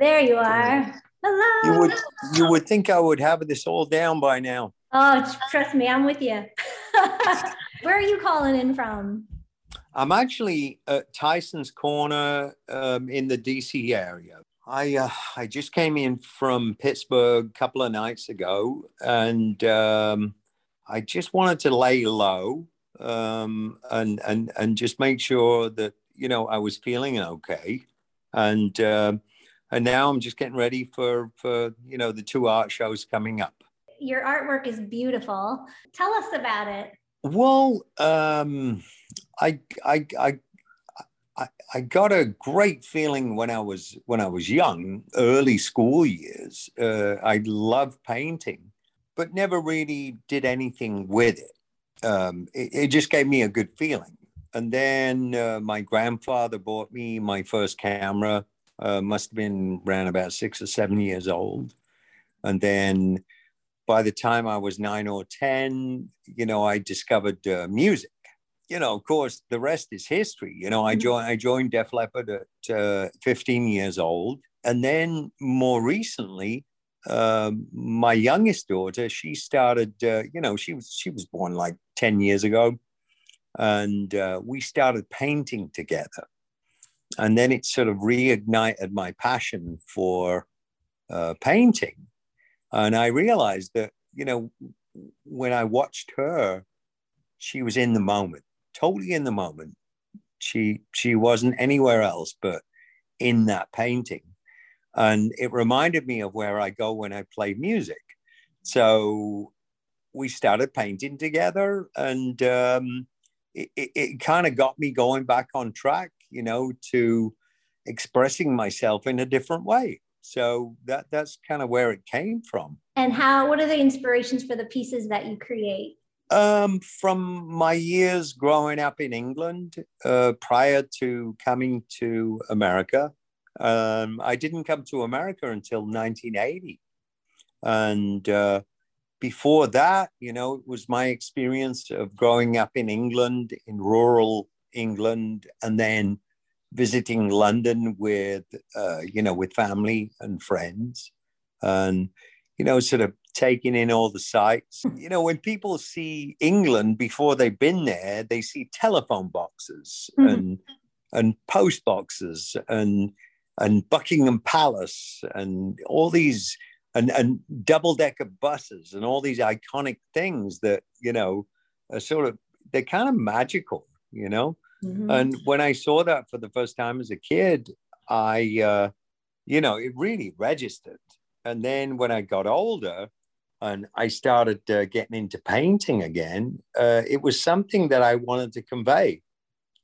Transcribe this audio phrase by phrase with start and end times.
[0.00, 0.94] There you are.
[1.22, 1.74] Hello.
[1.74, 1.94] You would
[2.34, 4.72] you would think I would have this all down by now.
[4.94, 6.46] Oh, trust me, I'm with you.
[7.82, 9.28] Where are you calling in from?
[9.94, 14.40] I'm actually at Tyson's Corner um, in the DC area.
[14.66, 20.34] I uh, I just came in from Pittsburgh a couple of nights ago, and um,
[20.88, 22.66] I just wanted to lay low
[22.98, 27.82] um, and and and just make sure that you know I was feeling okay,
[28.32, 29.12] and uh,
[29.70, 33.40] and now I'm just getting ready for for you know the two art shows coming
[33.40, 33.54] up.
[34.00, 35.66] Your artwork is beautiful.
[35.92, 36.92] Tell us about it.
[37.22, 38.82] Well, um,
[39.40, 40.38] I I I
[41.36, 46.04] I, I got a great feeling when I was when I was young, early school
[46.04, 46.68] years.
[46.78, 48.72] Uh, I loved painting,
[49.16, 52.06] but never really did anything with it.
[52.06, 52.70] Um, it.
[52.72, 52.86] it.
[52.88, 54.16] just gave me a good feeling.
[54.52, 58.44] And then uh, my grandfather bought me my first camera.
[58.80, 61.74] Uh, must have been around about six or seven years old.
[62.42, 63.24] And then
[63.86, 68.10] by the time I was nine or ten, you know, I discovered uh, music
[68.70, 70.56] you know, of course, the rest is history.
[70.56, 71.00] You know, I mm-hmm.
[71.00, 76.64] joined I joined Def Leppard at uh, 15 years old, and then more recently,
[77.06, 79.92] uh, my youngest daughter, she started.
[80.02, 82.78] Uh, you know, she was she was born like 10 years ago,
[83.58, 86.28] and uh, we started painting together,
[87.18, 90.46] and then it sort of reignited my passion for
[91.10, 92.06] uh, painting,
[92.72, 94.50] and I realized that you know
[95.24, 96.64] when I watched her,
[97.38, 98.44] she was in the moment
[98.74, 99.76] totally in the moment.
[100.38, 102.62] She she wasn't anywhere else but
[103.18, 104.22] in that painting.
[104.94, 108.02] And it reminded me of where I go when I play music.
[108.62, 109.52] So
[110.12, 113.06] we started painting together and um,
[113.54, 117.34] it, it, it kind of got me going back on track, you know, to
[117.86, 120.00] expressing myself in a different way.
[120.22, 122.78] So that that's kind of where it came from.
[122.96, 125.96] And how what are the inspirations for the pieces that you create?
[126.30, 133.12] Um, from my years growing up in England, uh, prior to coming to America,
[133.58, 136.80] um, I didn't come to America until 1980.
[137.64, 138.62] And uh,
[139.20, 144.48] before that, you know, it was my experience of growing up in England, in rural
[144.72, 146.18] England, and then
[146.72, 148.44] visiting London with,
[148.76, 151.12] uh, you know, with family and friends.
[151.62, 152.10] And,
[152.58, 154.84] you know, sort of taking in all the sights.
[154.94, 160.28] You know, when people see England before they've been there, they see telephone boxes mm-hmm.
[160.28, 160.58] and
[161.12, 163.12] and post boxes and
[163.58, 166.56] and Buckingham Palace and all these
[166.94, 171.46] and and double decker buses and all these iconic things that you know
[171.90, 172.38] are sort of
[172.72, 174.56] they're kind of magical, you know.
[174.84, 175.10] Mm-hmm.
[175.10, 177.70] And when I saw that for the first time as a kid,
[178.08, 178.90] I, uh,
[179.46, 180.98] you know, it really registered.
[181.44, 183.08] And then when I got older,
[183.62, 188.52] and I started uh, getting into painting again, uh, it was something that I wanted
[188.54, 189.22] to convey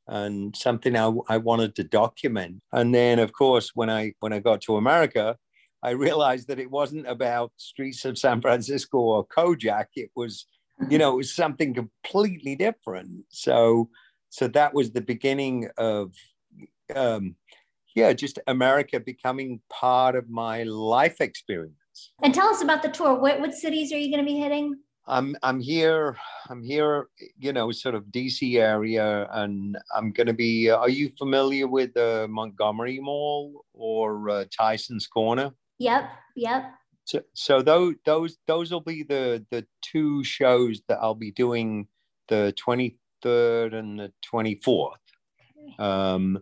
[0.08, 2.62] and something I, I wanted to document.
[2.72, 5.36] And then, of course, when I when I got to America,
[5.82, 9.86] I realized that it wasn't about streets of San Francisco or Kojak.
[9.94, 10.46] It was,
[10.88, 13.24] you know, it was something completely different.
[13.28, 13.90] So,
[14.36, 16.12] so that was the beginning of,
[16.94, 17.36] um,
[17.94, 22.12] yeah, just America becoming part of my life experience.
[22.22, 23.18] And tell us about the tour.
[23.18, 24.76] What, what cities are you going to be hitting?
[25.06, 26.18] I'm I'm here.
[26.50, 27.08] I'm here.
[27.38, 30.68] You know, sort of DC area, and I'm going to be.
[30.68, 35.52] Uh, are you familiar with the uh, Montgomery Mall or uh, Tyson's Corner?
[35.78, 36.10] Yep.
[36.34, 36.72] Yep.
[37.04, 41.86] So, so those those those will be the the two shows that I'll be doing,
[42.28, 42.52] the
[43.26, 44.92] 23rd and the 24th.
[45.78, 46.38] Um,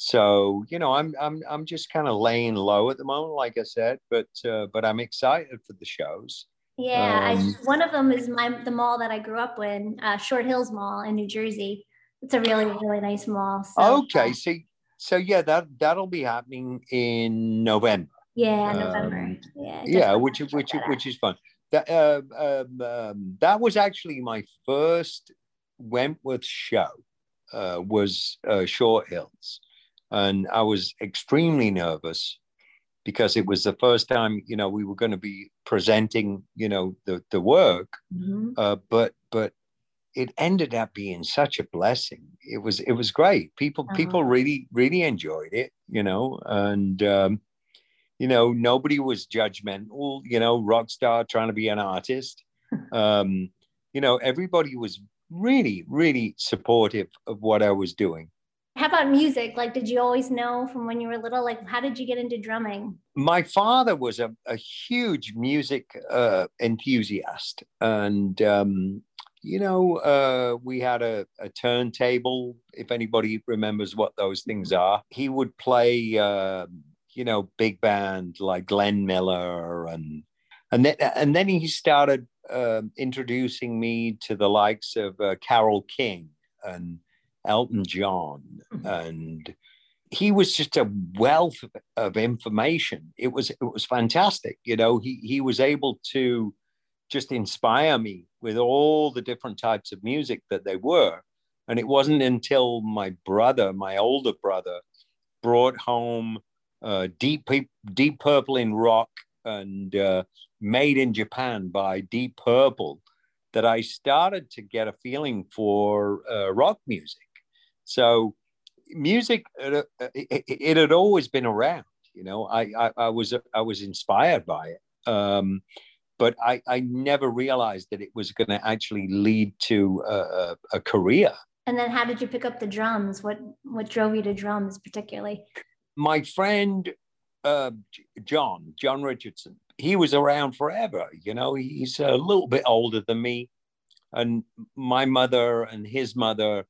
[0.00, 3.58] so you know i'm i'm i'm just kind of laying low at the moment like
[3.58, 6.46] i said but uh, but i'm excited for the shows.
[6.78, 9.98] Yeah um, I, one of them is my the mall that i grew up in
[10.00, 11.84] uh, short hills mall in new jersey.
[12.22, 14.54] It's a really really nice mall so, okay so
[14.98, 18.10] so yeah that that'll be happening in november.
[18.36, 21.34] Yeah november um, yeah yeah which is which which is fun.
[21.72, 25.32] That uh, um, um, that was actually my first
[25.78, 26.88] wentworth show
[27.52, 29.60] uh, was uh, short hills.
[30.10, 32.38] And I was extremely nervous
[33.04, 36.68] because it was the first time you know we were going to be presenting you
[36.68, 37.88] know the the work.
[38.14, 38.50] Mm-hmm.
[38.56, 39.52] uh, but but
[40.14, 42.24] it ended up being such a blessing.
[42.42, 43.54] It was it was great.
[43.56, 43.96] People uh-huh.
[43.96, 47.40] people really really enjoyed it you know and um,
[48.18, 52.44] you know nobody was judgmental you know rock star trying to be an artist.
[52.92, 53.48] Um,
[53.94, 58.30] you know everybody was really really supportive of what i was doing
[58.78, 59.56] How about music?
[59.56, 61.44] Like, did you always know from when you were little?
[61.44, 62.96] Like, how did you get into drumming?
[63.16, 67.64] My father was a, a huge music uh, enthusiast.
[67.80, 69.02] And, um,
[69.42, 75.02] you know, uh, we had a, a, turntable, if anybody remembers what those things are.
[75.10, 76.66] He would play, uh,
[77.14, 80.22] you know, big band like Glenn Miller and
[80.70, 85.82] and then and then he started uh, introducing me to the likes of uh, Carole
[85.82, 86.30] King
[86.64, 86.98] and
[87.46, 88.42] Elton John,
[88.72, 88.86] mm-hmm.
[88.86, 89.54] and
[90.10, 91.62] he was just a wealth
[91.96, 93.12] of information.
[93.16, 94.58] It was it was fantastic.
[94.64, 96.54] You know, he he was able to
[97.08, 101.20] just inspire me with all the different types of music that they were.
[101.66, 104.80] And it wasn't until my brother, my older brother,
[105.42, 106.38] brought home
[106.82, 107.48] uh, Deep
[107.92, 109.10] Deep Purple in rock
[109.44, 110.24] and uh,
[110.60, 113.00] Made in Japan by Deep Purple
[113.52, 117.18] that I started to get a feeling for uh, rock music.
[117.84, 118.34] So
[118.88, 119.82] music, uh,
[120.14, 121.84] it, it, had always been around.
[122.14, 125.62] You know, I, I, I was I was inspired by it, um,
[126.18, 130.80] but I, I never realized that it was going to actually lead to a, a,
[130.80, 131.32] career.
[131.66, 133.22] And then, how did you pick up the drums?
[133.22, 135.44] What what drove you to drums, particularly?
[135.96, 136.92] My friend
[137.44, 137.70] uh,
[138.24, 139.56] John John Richardson.
[139.78, 141.08] He was around forever.
[141.22, 143.48] You know, he's a little bit older than me,
[144.12, 144.44] and
[144.76, 146.66] my mother and his mother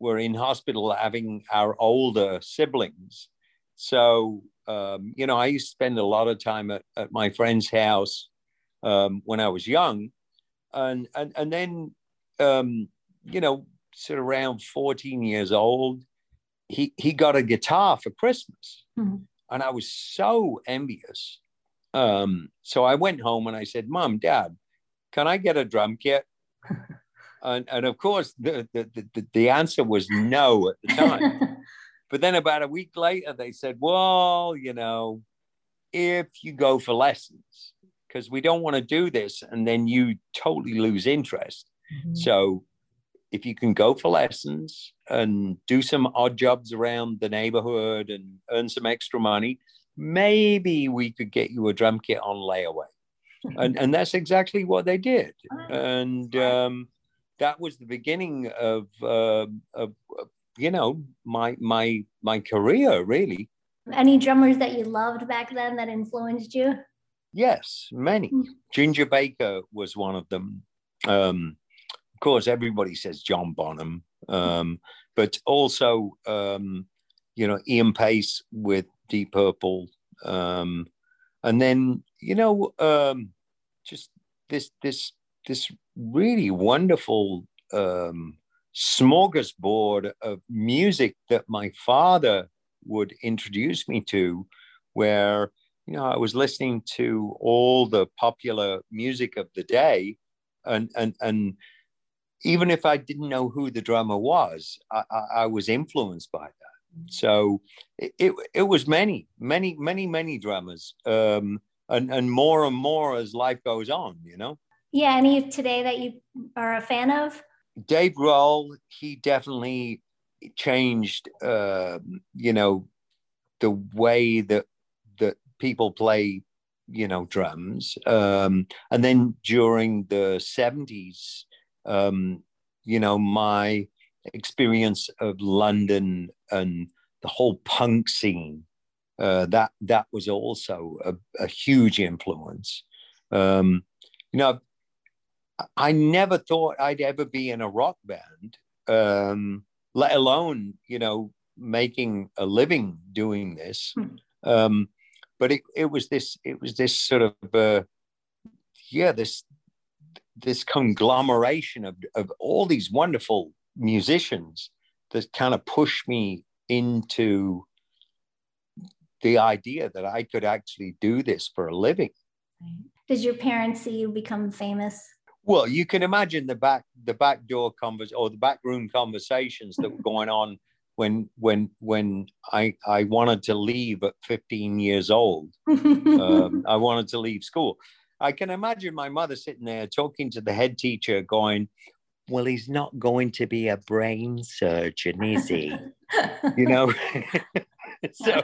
[0.00, 3.28] were in hospital having our older siblings.
[3.76, 7.30] So, um, you know, I used to spend a lot of time at, at my
[7.30, 8.28] friend's house
[8.82, 10.10] um, when I was young.
[10.72, 11.94] And, and, and then,
[12.38, 12.88] um,
[13.24, 16.02] you know, sort of around 14 years old,
[16.68, 18.84] he, he got a guitar for Christmas.
[18.98, 19.16] Mm-hmm.
[19.50, 21.40] And I was so envious.
[21.92, 24.56] Um, so I went home and I said, Mom, Dad,
[25.12, 26.24] can I get a drum kit?
[27.42, 31.56] And, and of course, the, the, the, the answer was no at the time.
[32.10, 35.22] but then about a week later, they said, well, you know,
[35.92, 37.72] if you go for lessons,
[38.06, 41.70] because we don't want to do this and then you totally lose interest.
[41.92, 42.14] Mm-hmm.
[42.14, 42.64] So
[43.32, 48.38] if you can go for lessons and do some odd jobs around the neighborhood and
[48.50, 49.60] earn some extra money,
[50.00, 52.86] maybe we could get you a drum kit on layaway.
[53.56, 55.34] and, and that's exactly what they did.
[55.70, 56.88] And um,
[57.38, 59.94] that was the beginning of, uh, of,
[60.58, 63.48] you know my my my career really.
[63.92, 66.74] Any drummers that you loved back then that influenced you?
[67.32, 68.28] Yes, many.
[68.30, 68.44] Mm.
[68.72, 70.62] Ginger Baker was one of them.
[71.06, 71.56] Um,
[72.14, 74.80] of course, everybody says John Bonham, um,
[75.16, 76.86] but also um,
[77.36, 79.88] you know Ian Paice with Deep Purple,
[80.24, 80.86] um,
[81.42, 83.30] and then you know um,
[83.84, 84.10] just
[84.48, 85.12] this this
[85.46, 88.38] this really wonderful um,
[88.74, 92.48] smorgasbord of music that my father
[92.84, 94.46] would introduce me to,
[94.94, 95.52] where
[95.86, 100.16] you know I was listening to all the popular music of the day,
[100.64, 101.54] and and and
[102.44, 106.46] even if I didn't know who the drummer was, I, I, I was influenced by
[106.46, 106.69] that.
[107.08, 107.60] So
[107.98, 113.16] it, it, it was many, many, many, many drummers, um, and and more and more
[113.16, 114.18] as life goes on.
[114.24, 114.58] You know.
[114.92, 116.20] Yeah, any today that you
[116.56, 117.42] are a fan of?
[117.86, 120.02] Dave Grohl, he definitely
[120.56, 121.98] changed, uh,
[122.34, 122.88] you know,
[123.60, 124.66] the way that
[125.18, 126.42] that people play,
[126.88, 127.96] you know, drums.
[128.06, 131.46] Um, and then during the seventies,
[131.86, 132.42] um,
[132.84, 133.86] you know, my
[134.34, 136.88] experience of London and
[137.22, 138.64] the whole punk scene,
[139.18, 142.84] uh, that that was also a, a huge influence.
[143.30, 143.84] Um,
[144.32, 144.60] you know,
[145.76, 148.58] I never thought I'd ever be in a rock band,
[148.88, 153.92] um, let alone, you know, making a living doing this.
[153.94, 154.16] Hmm.
[154.42, 154.88] Um,
[155.38, 157.82] but it, it was this, it was this sort of, uh,
[158.90, 159.44] yeah, this,
[160.36, 164.70] this conglomeration of, of all these wonderful musicians
[165.12, 167.64] that kind of pushed me into
[169.22, 172.10] the idea that I could actually do this for a living.
[173.08, 175.02] Did your parents see you become famous?
[175.42, 179.78] Well, you can imagine the back the back door convers or the back room conversations
[179.80, 180.58] that were going on
[180.96, 185.54] when when when I I wanted to leave at 15 years old.
[185.66, 187.78] um, I wanted to leave school.
[188.20, 191.70] I can imagine my mother sitting there talking to the head teacher, going,
[192.30, 195.74] "Well, he's not going to be a brain surgeon, is he?"
[196.56, 196.92] you know.
[198.12, 198.42] so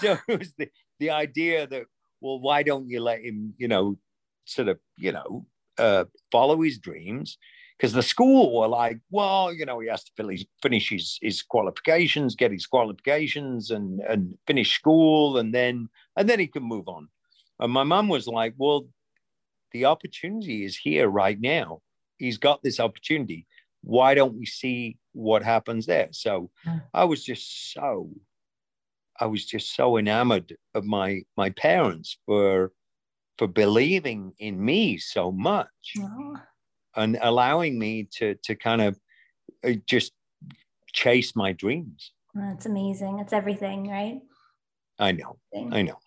[0.00, 1.84] so it was the the idea that
[2.20, 3.98] well, why don't you let him, you know,
[4.46, 5.46] sort of, you know,
[5.78, 7.38] uh, follow his dreams.
[7.76, 11.42] because the school were like, well, you know, he has to finish, finish his, his
[11.42, 16.88] qualifications, get his qualifications, and and finish school, and then and then he can move
[16.88, 17.08] on.
[17.60, 18.88] And my mum was like, well,
[19.72, 21.80] the opportunity is here right now.
[22.18, 23.46] He's got this opportunity.
[23.82, 26.08] Why don't we see what happens there?
[26.12, 26.78] So hmm.
[26.92, 28.10] I was just so,
[29.20, 32.72] I was just so enamored of my my parents for
[33.38, 35.68] for believing in me so much
[36.00, 36.36] oh.
[36.96, 38.98] and allowing me to to kind of
[39.64, 40.12] uh, just
[40.92, 42.12] chase my dreams.
[42.34, 43.20] That's amazing.
[43.20, 44.20] It's everything, right?
[44.98, 45.38] I know.
[45.72, 45.98] I know.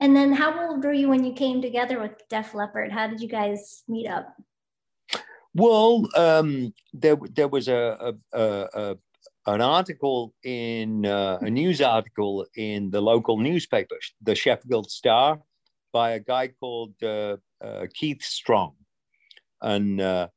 [0.00, 2.92] And then how old were you when you came together with Def Leppard?
[2.92, 4.34] How did you guys meet up?
[5.54, 8.96] Well, um, there there was a, a, a, a
[9.46, 15.40] an article in uh, a news article in the local newspaper, the Sheffield Star,
[15.92, 18.74] by a guy called uh, uh, Keith Strong,
[19.62, 20.28] and uh,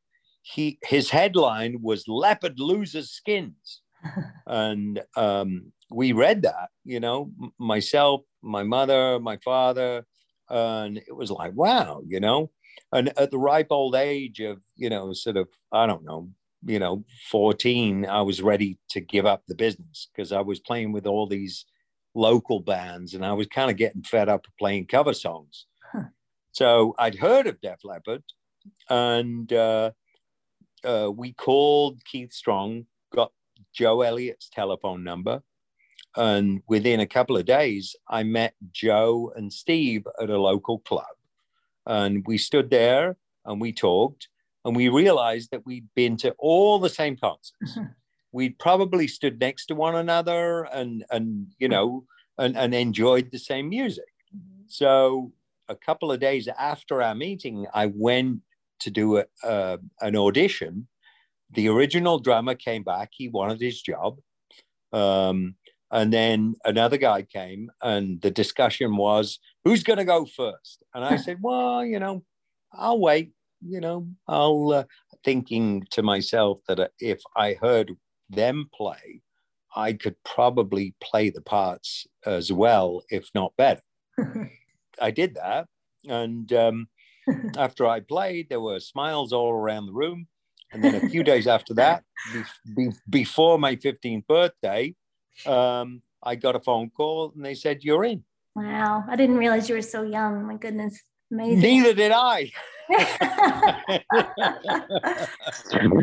[0.44, 3.82] he his headline was "Leppard loses skins,"
[4.46, 6.70] and um, we read that.
[6.84, 10.06] You know, myself, my mother, my father,
[10.50, 12.52] and it was like, wow, you know.
[12.92, 16.30] And at the ripe old age of, you know, sort of, I don't know,
[16.66, 20.92] you know, 14, I was ready to give up the business because I was playing
[20.92, 21.66] with all these
[22.16, 25.66] local bands and I was kind of getting fed up playing cover songs.
[25.92, 26.06] Huh.
[26.52, 28.24] So I'd heard of Def Leppard
[28.90, 29.92] and uh,
[30.84, 33.32] uh, we called Keith Strong, got
[33.74, 35.42] Joe Elliott's telephone number.
[36.16, 41.06] And within a couple of days, I met Joe and Steve at a local club.
[41.88, 44.28] And we stood there and we talked
[44.66, 47.80] and we realized that we'd been to all the same concerts.
[48.34, 52.04] we'd probably stood next to one another and and you know
[52.38, 54.14] and, and enjoyed the same music.
[54.36, 54.64] Mm-hmm.
[54.68, 55.32] So
[55.70, 58.42] a couple of days after our meeting, I went
[58.82, 60.88] to do a, uh, an audition.
[61.52, 64.20] The original drummer came back; he wanted his job,
[64.92, 65.56] um,
[65.92, 70.84] and then another guy came, and the discussion was, "Who's going to go first?
[70.94, 72.24] And I said, "Well, you know,
[72.74, 73.32] I'll wait.
[73.62, 74.84] You know, I'll." Uh,
[75.28, 77.92] thinking to myself that if I heard
[78.30, 79.22] them play,
[79.76, 83.82] I could probably play the parts as well, if not better.
[85.02, 85.68] I did that.
[86.08, 86.88] And um,
[87.58, 90.28] after I played, there were smiles all around the room.
[90.72, 92.44] And then a few days after that, be-
[92.76, 94.96] be- before my 15th birthday,
[95.46, 98.24] um, I got a phone call and they said, You're in.
[98.56, 99.04] Wow.
[99.08, 100.46] I didn't realize you were so young.
[100.48, 101.00] My goodness.
[101.32, 101.60] Amazing.
[101.60, 102.52] Neither did I.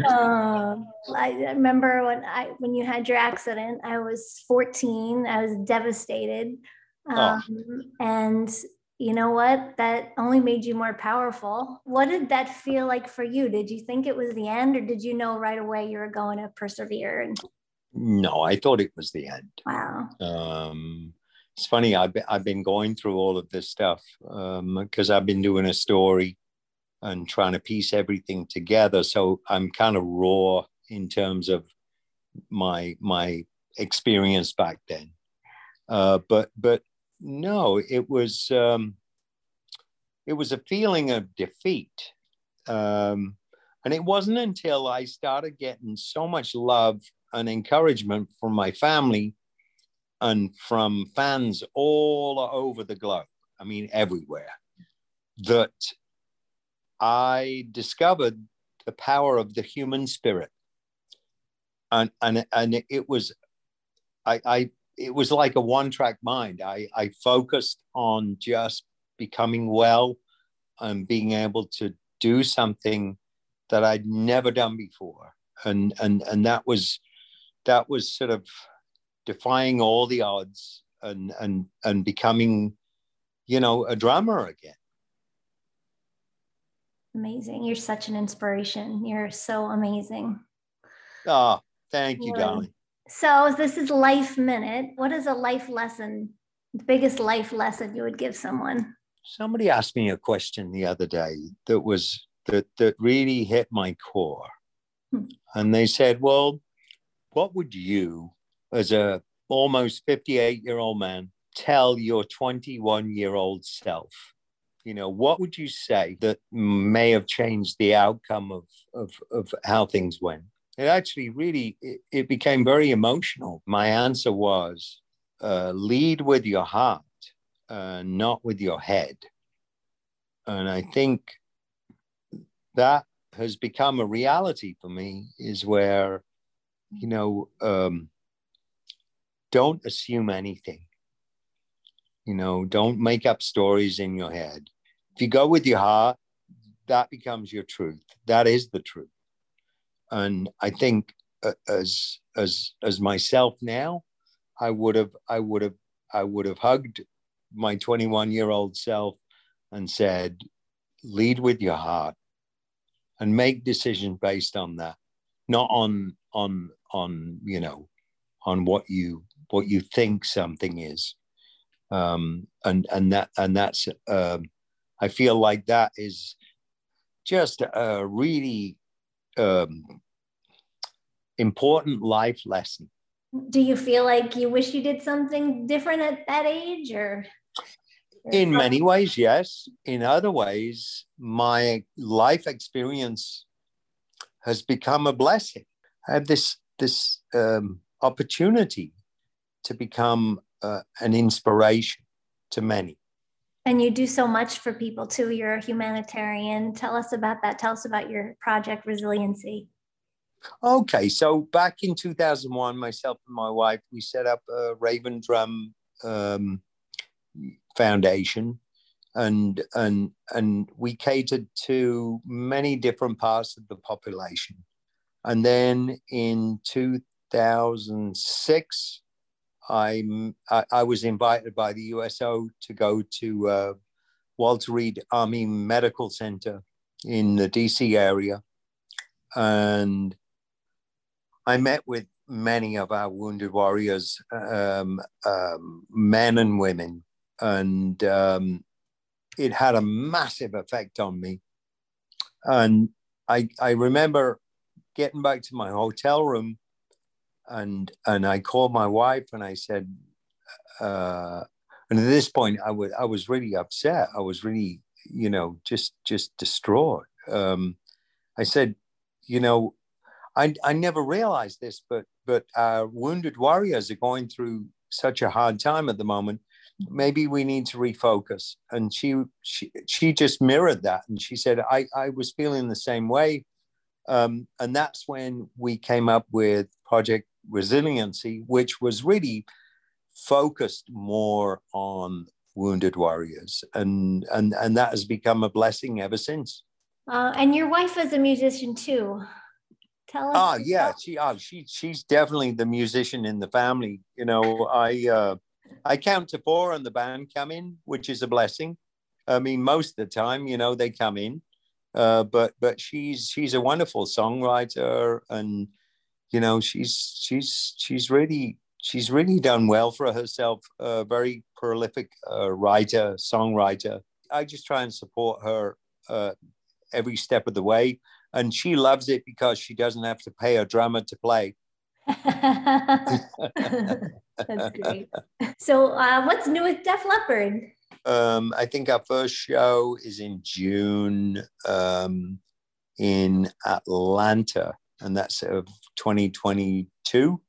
[0.07, 0.77] uh,
[1.17, 3.81] I remember when I when you had your accident.
[3.85, 5.27] I was 14.
[5.27, 6.57] I was devastated,
[7.11, 7.17] oh.
[7.17, 7.81] um, oh.
[8.01, 8.55] and
[8.99, 9.77] you know what?
[9.79, 11.81] That only made you more powerful.
[11.85, 13.49] What did that feel like for you?
[13.49, 16.11] Did you think it was the end, or did you know right away you were
[16.11, 17.23] going to persevere?
[17.23, 17.37] And...
[17.95, 19.51] No, I thought it was the end.
[19.65, 20.09] Wow.
[20.21, 21.15] Um,
[21.57, 21.95] it's funny.
[21.95, 25.67] I've been, I've been going through all of this stuff because um, I've been doing
[25.67, 26.37] a story
[27.03, 29.05] and trying to piece everything together.
[29.05, 31.65] So I'm kind of raw in terms of
[32.51, 33.45] my my
[33.79, 35.11] experience back then.
[35.89, 36.83] Uh, but but
[37.21, 38.95] no, it was um,
[40.27, 42.13] it was a feeling of defeat.
[42.67, 43.37] Um,
[43.85, 47.03] and it wasn't until I started getting so much love
[47.35, 49.35] and encouragement from my family
[50.21, 53.27] and from fans all over the globe,
[53.61, 54.53] I mean, everywhere,
[55.39, 55.73] that
[57.01, 58.41] I discovered
[58.87, 60.51] the power of the human spirit.
[61.91, 63.35] And, and, and it was,
[64.25, 66.63] I, I, it was like a one track mind.
[66.65, 68.85] I, I focused on just
[69.19, 70.17] becoming well
[70.81, 73.19] and being able to do something
[73.71, 75.35] that I'd never done before.
[75.65, 77.01] And, and, and that was,
[77.65, 78.47] that was sort of
[79.27, 82.75] defying all the odds and, and, and becoming,
[83.47, 84.75] you know, a drummer again.
[87.15, 87.65] Amazing.
[87.65, 89.07] You're such an inspiration.
[89.07, 90.41] You're so amazing.
[91.27, 91.61] Oh,
[91.93, 92.73] thank you, darling.
[93.09, 94.93] So this is Life Minute.
[94.97, 96.31] What is a life lesson,
[96.73, 98.95] the biggest life lesson you would give someone?
[99.23, 103.95] Somebody asked me a question the other day that was that that really hit my
[103.95, 104.49] core.
[105.13, 105.27] Hmm.
[105.55, 106.61] And they said, Well,
[107.35, 108.33] what would you,
[108.73, 114.13] as a almost 58 year old man, tell your 21 year old self?
[114.85, 119.55] you know what would you say that may have changed the outcome of of, of
[119.65, 120.43] how things went?
[120.77, 123.63] It actually really it, it became very emotional.
[123.65, 125.01] My answer was
[125.43, 127.03] uh, lead with your heart
[127.69, 129.17] uh, not with your head.
[130.47, 131.23] And i think
[132.75, 136.23] that has become a reality for me is where,
[136.99, 138.09] you know, um,
[139.53, 140.81] don't assume anything.
[142.25, 144.69] You know, don't make up stories in your head.
[145.15, 146.17] If you go with your heart,
[146.87, 148.03] that becomes your truth.
[148.27, 149.09] That is the truth.
[150.11, 154.05] And I think uh, as as as myself now,
[154.61, 155.75] I would have I would have
[156.13, 157.03] I would have hugged
[157.55, 159.17] my 21 year old self
[159.73, 160.39] and said,
[161.03, 162.15] lead with your heart
[163.21, 164.97] and make decisions based on that,
[165.49, 167.89] not on on on you know
[168.47, 171.15] on what you what you think something is.
[171.91, 174.45] Um, and and that and that's um,
[175.01, 176.37] I feel like that is
[177.25, 178.77] just a really
[179.37, 179.85] um,
[181.39, 182.91] important life lesson.
[183.51, 187.27] Do you feel like you wish you did something different at that age or?
[188.33, 189.69] In many ways, yes.
[189.85, 193.45] In other ways, my life experience
[194.45, 195.65] has become a blessing.
[196.09, 198.93] I have this this um, opportunity
[199.65, 202.05] to become uh, an inspiration
[202.51, 202.99] to many.
[203.67, 205.31] And you do so much for people too.
[205.31, 206.75] You're a humanitarian.
[206.75, 207.59] Tell us about that.
[207.59, 209.69] Tell us about your project Resiliency.
[210.63, 215.75] Okay, so back in 2001, myself and my wife, we set up a Raven Drum
[216.03, 216.61] um,
[217.79, 218.59] Foundation,
[219.15, 224.57] and and and we catered to many different parts of the population.
[225.25, 229.01] And then in 2006,
[229.71, 230.05] I,
[230.71, 233.73] I was invited by the USO to go to uh,
[234.37, 236.63] Walter Reed Army Medical Center
[237.07, 238.43] in the DC area,
[239.35, 240.15] and
[241.47, 247.05] I met with many of our wounded warriors, um, um, men and women,
[247.41, 248.65] and um,
[249.39, 251.41] it had a massive effect on me.
[252.45, 252.91] And
[253.29, 254.41] I, I remember
[254.95, 256.59] getting back to my hotel room,
[257.49, 259.95] and and I called my wife and I said,
[260.81, 261.45] uh,
[261.91, 264.09] and at this point I was I was really upset.
[264.17, 267.07] I was really you know just just distraught.
[267.29, 267.77] Um,
[268.39, 268.75] I said,
[269.27, 269.75] you know,
[270.37, 275.31] I, I never realized this, but but our wounded warriors are going through such a
[275.31, 276.41] hard time at the moment.
[276.89, 278.57] Maybe we need to refocus.
[278.71, 282.77] And she she she just mirrored that, and she said, I I was feeling the
[282.77, 283.45] same way,
[284.09, 289.45] um, and that's when we came up with Project Resiliency, which was really
[290.15, 296.65] focused more on wounded warriors, and and and that has become a blessing ever since.
[297.11, 299.23] Uh, and your wife is a musician too.
[300.09, 300.37] Tell us.
[300.37, 304.01] Ah, yeah, she, ah, she, she's definitely the musician in the family.
[304.17, 305.37] You know, I, uh,
[305.85, 308.77] I count to four and the band come in, which is a blessing.
[309.27, 311.43] I mean, most of the time, you know, they come in,
[311.95, 315.69] uh, but but she's she's a wonderful songwriter, and
[316.31, 320.61] you know, she's she's she's really she's really done well for herself.
[320.79, 324.01] A very prolific uh, writer, songwriter.
[324.31, 325.77] I just try and support her
[326.09, 326.33] uh,
[326.93, 328.01] every step of the way
[328.35, 331.55] and she loves it because she doesn't have to pay a drummer to play.
[334.37, 335.09] That's great.
[335.59, 337.71] So, uh, what's new with Def Leppard?
[338.05, 342.39] Um, I think our first show is in June um,
[342.99, 345.67] in Atlanta, and that's of
[345.97, 347.41] 2022.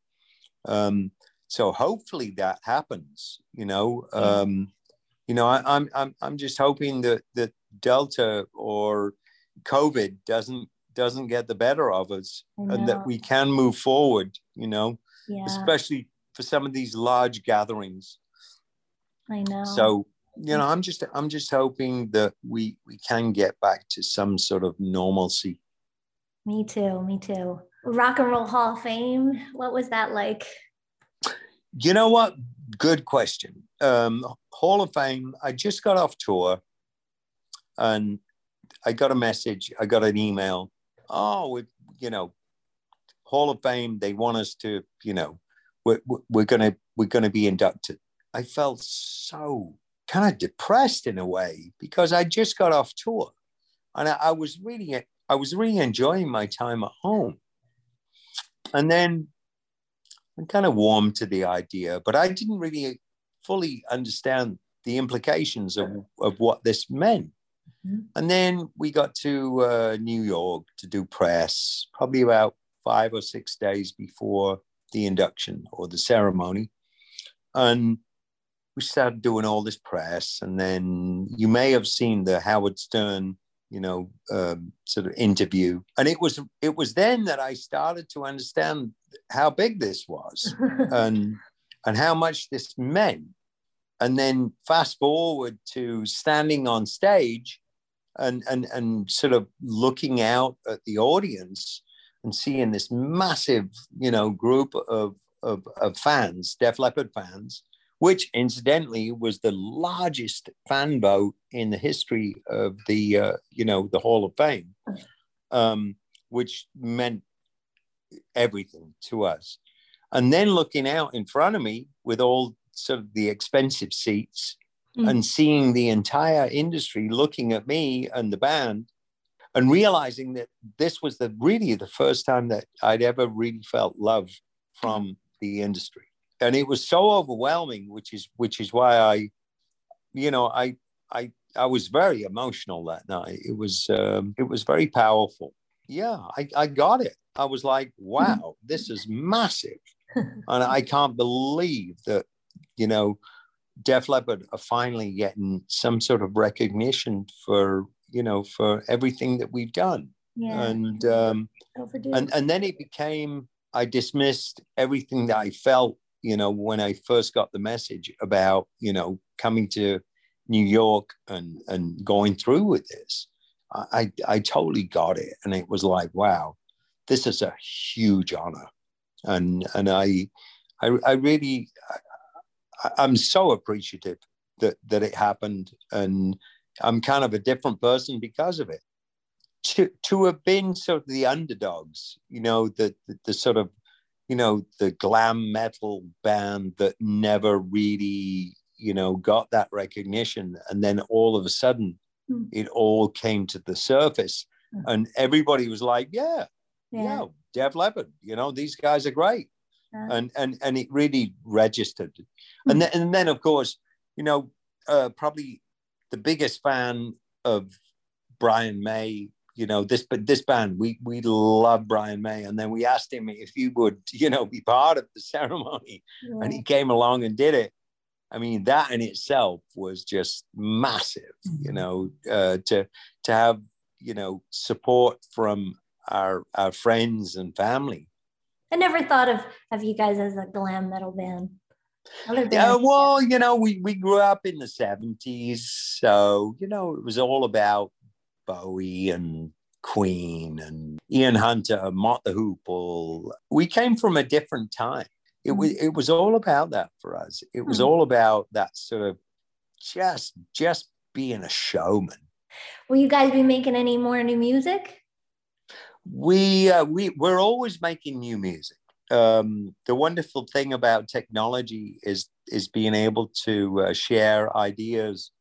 [0.65, 1.11] Um,
[1.47, 3.39] so hopefully that happens.
[3.53, 4.71] You know, um,
[5.27, 9.13] you know, I, I'm I'm I'm just hoping that that Delta or
[9.63, 14.67] COVID doesn't doesn't get the better of us and that we can move forward, you
[14.67, 15.43] know, yeah.
[15.45, 18.19] especially for some of these large gatherings.
[19.31, 19.63] I know.
[19.63, 20.05] So,
[20.37, 24.37] you know, I'm just I'm just hoping that we we can get back to some
[24.37, 25.59] sort of normalcy.
[26.45, 27.59] Me too, me too.
[27.85, 30.45] Rock and Roll Hall of Fame, what was that like?
[31.77, 32.35] You know what?
[32.77, 33.63] Good question.
[33.81, 36.59] Um, Hall of Fame, I just got off tour
[37.77, 38.19] and
[38.85, 40.71] I got a message, I got an email
[41.09, 41.63] oh, we,
[41.99, 42.33] you know,
[43.23, 45.39] Hall of Fame, they want us to, you know,
[45.85, 47.99] we're, we're gonna we're gonna be inducted.
[48.33, 49.75] I felt so
[50.07, 53.31] kind of depressed in a way because I just got off tour,
[53.95, 54.95] and I, I was really
[55.29, 57.39] I was really enjoying my time at home,
[58.73, 59.27] and then
[60.39, 62.99] I kind of warmed to the idea, but I didn't really
[63.43, 67.29] fully understand the implications of, of what this meant.
[67.85, 67.99] Mm-hmm.
[68.15, 73.21] And then we got to uh, New York to do press, probably about five or
[73.21, 74.59] six days before
[74.95, 76.71] the induction or the ceremony.
[77.53, 77.99] And
[78.75, 80.39] we started doing all this press.
[80.41, 83.37] And then you may have seen the Howard Stern
[83.71, 85.81] you know, um, sort of interview.
[85.97, 88.91] And it was it was then that I started to understand
[89.31, 90.55] how big this was
[90.91, 91.35] and
[91.85, 93.25] and how much this meant.
[93.99, 97.59] And then fast forward to standing on stage
[98.17, 101.81] and and and sort of looking out at the audience
[102.25, 107.61] and seeing this massive, you know, group of of, of fans, Def Leppard fans,
[107.99, 113.87] which incidentally was the largest fan vote in the history of the uh, you know
[113.91, 114.75] the Hall of Fame,
[115.51, 115.95] um,
[116.29, 117.21] which meant
[118.35, 119.59] everything to us.
[120.11, 124.57] And then looking out in front of me with all sort of the expensive seats
[124.97, 125.09] mm.
[125.09, 128.89] and seeing the entire industry looking at me and the band
[129.55, 133.97] and realizing that this was the really the first time that I'd ever really felt
[133.97, 134.29] love
[134.73, 136.03] from the industry.
[136.41, 139.29] And it was so overwhelming which is which is why i
[140.13, 140.75] you know i
[141.11, 143.39] i i was very emotional that night.
[143.43, 145.53] It was um, it was very powerful.
[145.87, 147.15] Yeah i i got it.
[147.37, 149.79] I was like wow this is massive.
[150.47, 152.25] And i can't believe that
[152.77, 153.17] you know
[153.81, 157.85] def leppard are finally getting some sort of recognition for
[158.15, 160.03] you know for everything that we've done
[160.35, 160.63] yeah.
[160.63, 161.49] and um
[162.17, 166.93] and and then it became i dismissed everything that i felt you know, when I
[167.05, 169.99] first got the message about, you know, coming to
[170.47, 173.27] New York and, and going through with this,
[173.71, 175.35] I, I totally got it.
[175.43, 176.55] And it was like, wow,
[177.07, 177.53] this is a
[177.93, 178.65] huge honor.
[179.23, 180.29] And, and I,
[180.81, 181.69] I, I really,
[182.83, 184.17] I, I'm so appreciative
[184.61, 185.73] that, that it happened.
[185.91, 186.35] And
[186.81, 188.81] I'm kind of a different person because of it.
[189.63, 193.69] To, to have been sort of the underdogs, you know, the, the, the sort of
[194.27, 200.57] you know, the glam metal band that never really, you know, got that recognition.
[200.69, 202.47] And then all of a sudden, mm.
[202.51, 204.47] it all came to the surface.
[204.75, 204.83] Mm.
[204.87, 206.45] And everybody was like, yeah,
[206.91, 209.49] yeah, yeah Def Leppard, you know, these guys are great.
[209.93, 210.07] Yeah.
[210.09, 212.13] And, and, and it really registered.
[212.15, 212.71] Mm.
[212.71, 213.77] And, then, and then, of course,
[214.15, 214.49] you know,
[214.87, 215.61] uh, probably
[216.15, 217.77] the biggest fan of
[218.39, 222.43] Brian May you know this but this band we we love brian may.
[222.43, 226.03] And then we asked him if he would you know be part of the ceremony.
[226.23, 226.43] Yeah.
[226.43, 227.71] and he came along and did it.
[228.31, 231.65] I mean that in itself was just massive mm-hmm.
[231.65, 232.87] you know uh, to
[233.23, 233.61] to have
[233.99, 235.75] you know support from
[236.09, 238.09] our our friends and family.
[238.73, 239.39] I never thought of
[239.71, 241.49] of you guys as a glam metal band
[242.51, 245.59] yeah, well, you know, we, we grew up in the 70s.
[245.59, 247.91] So, you know, it was all about
[248.45, 249.51] Bowie and
[249.85, 253.31] Queen and Ian Hunter, Mott the Hoople.
[253.51, 255.05] We came from a different time.
[255.43, 255.83] It was mm.
[255.83, 257.43] it was all about that for us.
[257.53, 257.85] It was mm.
[257.85, 259.17] all about that sort of
[259.79, 262.17] just just being a showman.
[262.89, 265.01] Will you guys be making any more new music?
[266.11, 268.77] We uh, we we're always making new music.
[269.11, 275.31] Um, the wonderful thing about technology is is being able to uh, share ideas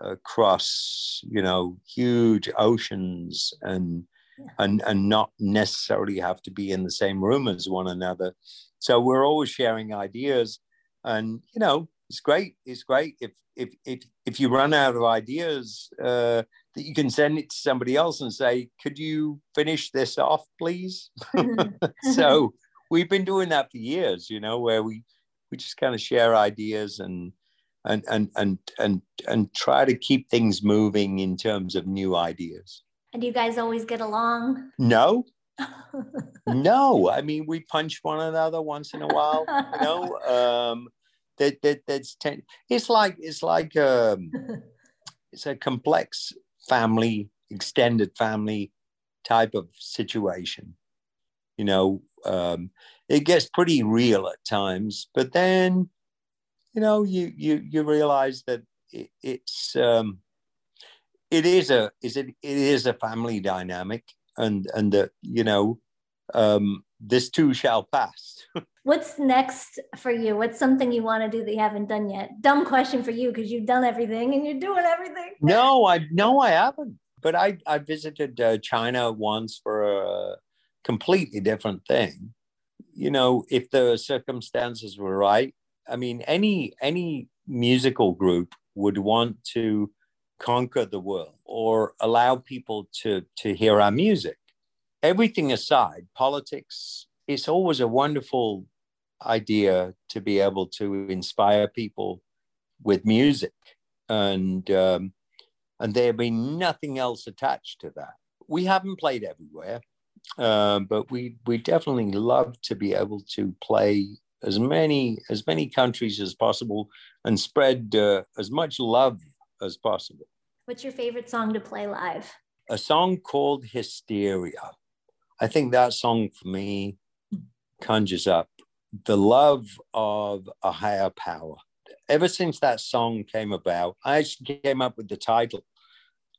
[0.00, 4.04] across you know huge oceans and
[4.38, 4.46] yeah.
[4.58, 8.34] and and not necessarily have to be in the same room as one another
[8.78, 10.58] so we're always sharing ideas
[11.04, 15.04] and you know it's great it's great if if if, if you run out of
[15.04, 16.42] ideas uh,
[16.74, 20.44] that you can send it to somebody else and say could you finish this off
[20.58, 21.10] please
[22.14, 22.52] so
[22.90, 25.02] we've been doing that for years you know where we
[25.50, 27.32] we just kind of share ideas and
[27.84, 32.82] and and and and and try to keep things moving in terms of new ideas.
[33.12, 34.70] And do you guys always get along?
[34.78, 35.24] No.
[36.48, 39.44] no, I mean we punch one another once in a while.
[39.48, 40.18] You know,
[40.72, 40.88] um,
[41.38, 44.30] that that that's ten, it's like it's like um,
[45.32, 46.32] it's a complex
[46.68, 48.72] family, extended family
[49.24, 50.74] type of situation.
[51.56, 52.70] You know, um,
[53.08, 55.88] it gets pretty real at times, but then
[56.74, 60.18] you know, you you you realize that it, it's um,
[61.30, 64.04] it is a is it it is a family dynamic,
[64.36, 65.78] and and that you know
[66.34, 68.38] um, this too shall pass.
[68.82, 70.36] What's next for you?
[70.36, 72.42] What's something you want to do that you haven't done yet?
[72.42, 75.34] Dumb question for you because you've done everything and you're doing everything.
[75.40, 76.98] No, I no, I haven't.
[77.22, 80.36] But I I visited uh, China once for a
[80.84, 82.34] completely different thing.
[82.94, 85.54] You know, if the circumstances were right,
[85.88, 89.90] I mean, any any musical group would want to
[90.38, 94.38] conquer the world or allow people to to hear our music.
[95.02, 98.66] Everything aside, politics, it's always a wonderful
[99.24, 102.22] idea to be able to inspire people
[102.82, 103.52] with music
[104.08, 105.12] and um,
[105.80, 108.14] and there be nothing else attached to that.
[108.46, 109.80] We haven't played everywhere,
[110.38, 114.08] uh, but we we definitely love to be able to play
[114.42, 116.88] as many as many countries as possible
[117.24, 119.20] and spread uh, as much love
[119.62, 120.26] as possible.
[120.66, 122.32] What's your favorite song to play live?
[122.70, 124.72] A song called Hysteria.
[125.40, 126.98] I think that song for me
[127.80, 128.48] conjures up
[129.04, 131.56] the love of a higher power.
[132.08, 135.64] Ever since that song came about, I actually came up with the title.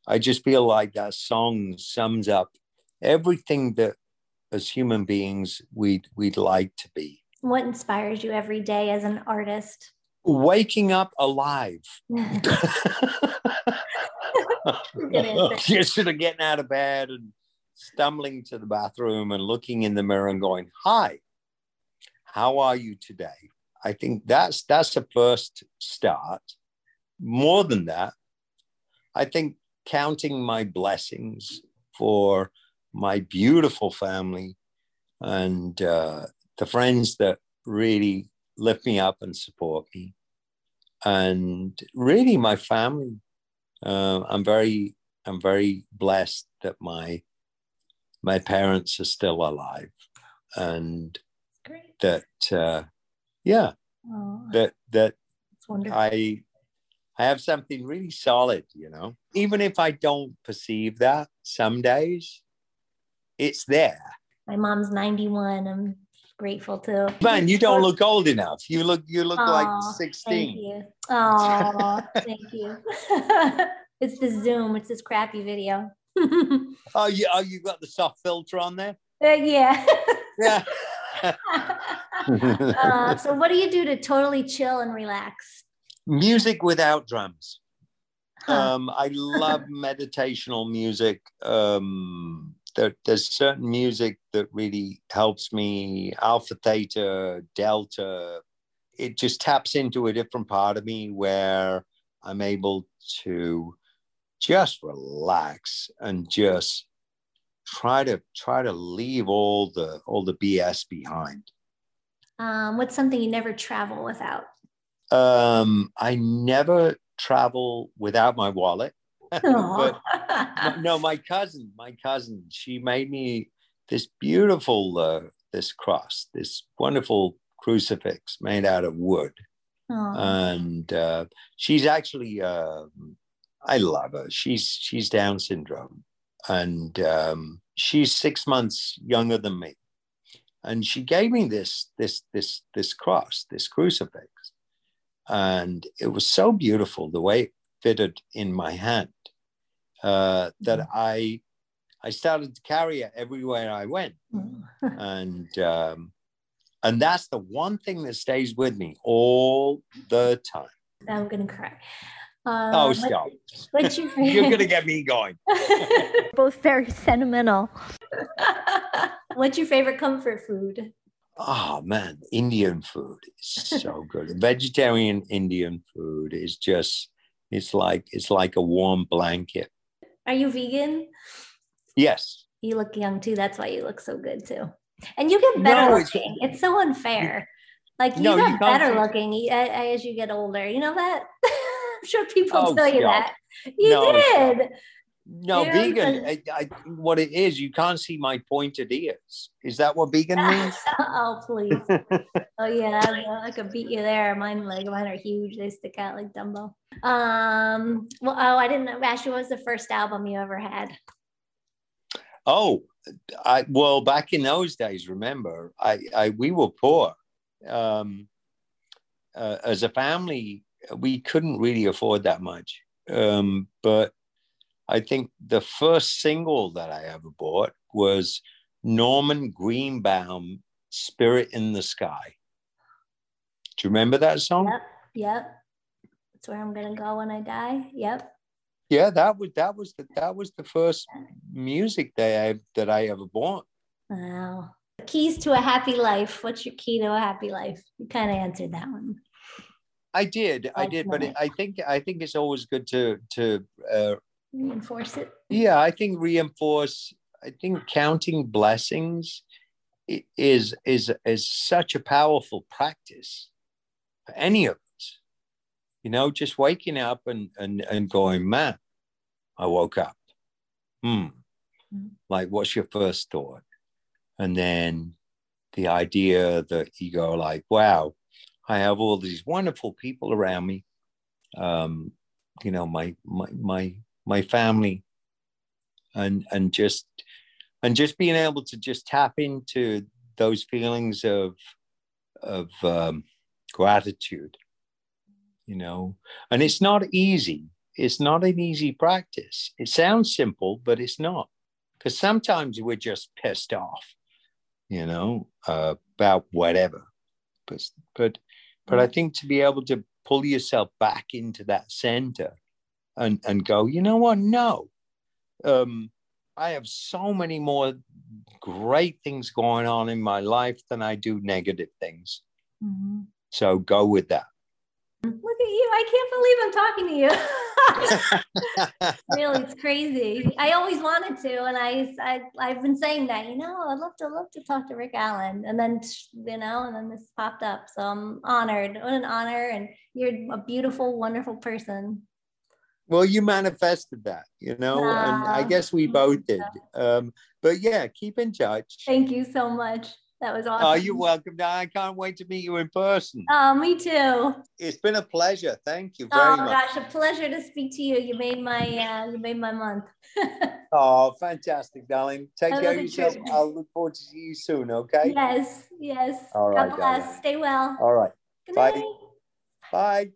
[0.08, 2.50] I just feel like that song sums up
[3.06, 3.96] everything that
[4.52, 7.22] as human beings we'd we'd like to be.
[7.42, 9.92] What inspires you every day as an artist?
[10.24, 11.82] Waking up alive.
[15.58, 17.32] Just sort of getting out of bed and
[17.76, 21.20] stumbling to the bathroom and looking in the mirror and going, Hi,
[22.24, 23.50] how are you today?
[23.84, 26.42] I think that's that's a first start.
[27.20, 28.14] More than that,
[29.14, 31.62] I think counting my blessings
[31.96, 32.52] for
[32.96, 34.56] my beautiful family
[35.22, 36.28] and uh,
[36.58, 40.14] the friends that really lift me up and support me,
[41.04, 43.20] and really my family.
[43.86, 47.22] Uh, I'm very I'm very blessed that my
[48.24, 49.92] my parents are still alive,
[50.56, 51.20] and
[51.66, 52.00] Great.
[52.02, 52.84] that uh,
[53.44, 53.74] yeah
[54.10, 55.16] Oh, that that.
[55.92, 56.44] I
[57.18, 59.16] I have something really solid, you know.
[59.34, 62.42] Even if I don't perceive that some days,
[63.38, 64.00] it's there.
[64.48, 65.68] My mom's 91.
[65.68, 65.96] I'm
[66.38, 67.14] grateful to.
[67.22, 68.70] Man, you don't look old enough.
[68.70, 69.68] You look you look Aw, like
[69.98, 70.58] Thank 16.
[70.58, 70.84] you.
[71.10, 72.78] Oh, thank you.
[74.02, 74.76] it's the Zoom.
[74.76, 75.92] It's this crappy video.
[76.94, 78.96] Oh, you oh you got the soft filter on there?
[79.22, 79.86] Uh, yeah.
[80.40, 80.64] Yeah.
[81.24, 85.64] uh, so, what do you do to totally chill and relax?
[86.08, 87.60] Music without drums.
[88.44, 88.76] Huh.
[88.76, 91.22] Um, I love meditational music.
[91.42, 96.14] Um, there, there's certain music that really helps me.
[96.22, 98.42] Alpha, theta, delta.
[98.98, 101.86] It just taps into a different part of me where
[102.24, 102.88] I'm able
[103.24, 103.76] to
[104.40, 106.86] just relax and just
[107.66, 111.44] try to try to leave all the all the BS behind.
[112.38, 114.44] Um, what's something you never travel without?
[115.12, 118.94] Um, I never travel without my wallet.
[119.42, 120.02] but
[120.82, 123.50] no, my cousin, my cousin, she made me
[123.90, 129.34] this beautiful uh, this cross, this wonderful crucifix made out of wood,
[129.90, 130.44] Aw.
[130.54, 132.84] and uh, she's actually, uh,
[133.66, 134.28] I love her.
[134.30, 136.04] She's she's Down syndrome,
[136.48, 139.76] and um, she's six months younger than me,
[140.64, 144.28] and she gave me this this this this cross, this crucifix,
[145.30, 147.54] and it was so beautiful the way it
[147.86, 149.10] fitted in my hand
[150.02, 151.42] uh, that I
[152.02, 154.16] I started to carry it everywhere I went,
[154.82, 156.12] and um,
[156.82, 160.76] and that's the one thing that stays with me all the time.
[161.08, 161.74] I'm gonna cry.
[162.46, 163.30] Uh, Oh, stop!
[163.72, 165.38] What's your You're gonna get me going.
[166.36, 167.70] Both very sentimental.
[169.36, 170.92] What's your favorite comfort food?
[171.38, 174.40] Oh man, Indian food is so good.
[174.42, 177.10] Vegetarian Indian food is just
[177.52, 179.70] it's like it's like a warm blanket.
[180.28, 181.08] Are you vegan?
[181.96, 182.46] Yes.
[182.62, 183.36] You look young too.
[183.36, 184.70] That's why you look so good too.
[185.18, 186.38] And you get better No, it's- looking.
[186.42, 187.48] It's, so unfair.
[188.00, 190.68] Like you No, got you can't better looking e- a- as you get older.
[190.68, 191.24] You know that?
[191.46, 193.34] I'm sure people Oh, tell you that.
[193.78, 194.70] You No, did.
[195.28, 196.24] No, vegan.
[196.26, 199.50] I, I, what it is, you can't see my pointed ears.
[199.64, 200.76] Is that what vegan means?
[201.00, 201.82] oh please.
[202.58, 204.34] Oh yeah, I, I could beat you there.
[204.34, 205.58] Mine like mine are huge.
[205.58, 206.74] They stick out like Dumbo.
[207.04, 208.08] Um.
[208.22, 209.32] Well, oh, I didn't ask you.
[209.32, 210.90] What was the first album you ever had?
[212.46, 212.84] Oh,
[213.44, 217.14] I well back in those days, remember, I, I we were poor.
[217.68, 218.28] Um,
[219.36, 220.64] uh, as a family,
[220.96, 222.82] we couldn't really afford that much.
[223.10, 224.14] Um, but
[224.88, 228.42] I think the first single that I ever bought was
[228.84, 232.36] Norman Greenbaum, "Spirit in the Sky."
[233.78, 234.68] Do you remember that song?
[234.68, 234.82] Yep.
[235.16, 235.56] Yep.
[236.34, 237.90] That's where I'm gonna go when I die.
[237.94, 238.32] Yep.
[238.90, 241.08] Yeah, that was that was the that was the first
[241.52, 243.66] music that I that I ever bought.
[244.10, 244.70] Wow.
[245.08, 246.44] Keys to a happy life.
[246.44, 247.84] What's your key to a happy life?
[247.98, 249.16] You kind of answered that one.
[250.14, 251.34] I did, I did, but it.
[251.38, 254.16] I think I think it's always good to to uh,
[254.56, 255.32] Reinforce it.
[255.50, 255.80] yeah.
[255.80, 257.14] I think reinforce.
[257.44, 259.44] I think counting blessings
[260.38, 263.50] is is is such a powerful practice
[264.26, 265.20] for any of us.
[266.04, 268.78] You know, just waking up and and and going, man,
[269.58, 270.16] I woke up.
[271.04, 271.28] Hmm.
[271.94, 272.08] Mm-hmm.
[272.30, 273.64] Like, what's your first thought?
[274.40, 275.14] And then
[275.74, 278.16] the idea that you go like, wow,
[278.68, 280.84] I have all these wonderful people around me.
[281.58, 282.12] Um,
[282.64, 285.04] you know, my my my my family,
[286.14, 287.06] and and just
[287.84, 290.06] and just being able to just tap into
[290.38, 291.56] those feelings of
[292.42, 293.24] of um,
[293.74, 294.58] gratitude.
[295.68, 296.16] You know,
[296.52, 297.66] and it's not easy.
[297.98, 299.72] It's not an easy practice.
[299.78, 301.50] It sounds simple, but it's not
[301.98, 304.06] because sometimes we're just pissed off,
[304.90, 307.08] you know, uh, about whatever.
[307.68, 307.82] But
[308.16, 308.38] but
[308.86, 312.54] but I think to be able to pull yourself back into that center
[313.18, 314.38] and and go, you know what?
[314.38, 314.90] No,
[315.64, 316.12] um,
[316.58, 317.94] I have so many more
[318.62, 322.42] great things going on in my life than I do negative things.
[322.84, 323.22] Mm-hmm.
[323.50, 324.46] So go with that.
[325.24, 325.90] Look at you.
[325.94, 327.32] I can't believe I'm talking to you.
[329.36, 330.54] really, it's crazy.
[330.58, 331.64] I always wanted to.
[331.66, 334.88] And I, I, I've been saying that, you know, I'd love to, love to talk
[334.90, 335.64] to Rick Allen.
[335.66, 336.02] And then,
[336.34, 337.88] you know, and then this popped up.
[337.94, 338.96] So I'm honored.
[338.96, 339.70] What an honor.
[339.70, 342.22] And you're a beautiful, wonderful person.
[343.08, 346.62] Well, you manifested that, you know, and I guess we both did.
[346.94, 349.04] Um, but yeah, keep in touch.
[349.06, 350.10] Thank you so much.
[350.42, 350.88] That was awesome.
[350.88, 351.56] Oh, you're welcome.
[351.64, 353.46] I can't wait to meet you in person.
[353.50, 354.56] Oh, me too.
[354.78, 355.78] It's been a pleasure.
[355.86, 356.96] Thank you very oh, much.
[356.96, 358.18] gosh, a pleasure to speak to you.
[358.18, 360.06] You made my uh, you made my month.
[360.92, 362.50] oh, fantastic, darling.
[362.58, 363.38] Take care of yourself.
[363.52, 364.92] I'll look forward to see you soon.
[364.92, 365.32] Okay.
[365.34, 365.88] Yes.
[366.00, 366.44] Yes.
[366.54, 366.90] All right.
[366.90, 367.20] God bless.
[367.20, 367.40] Darling.
[367.40, 367.98] Stay well.
[368.02, 368.32] All right.
[368.68, 368.92] Good Bye.
[368.92, 369.06] Night.
[369.92, 370.32] Bye.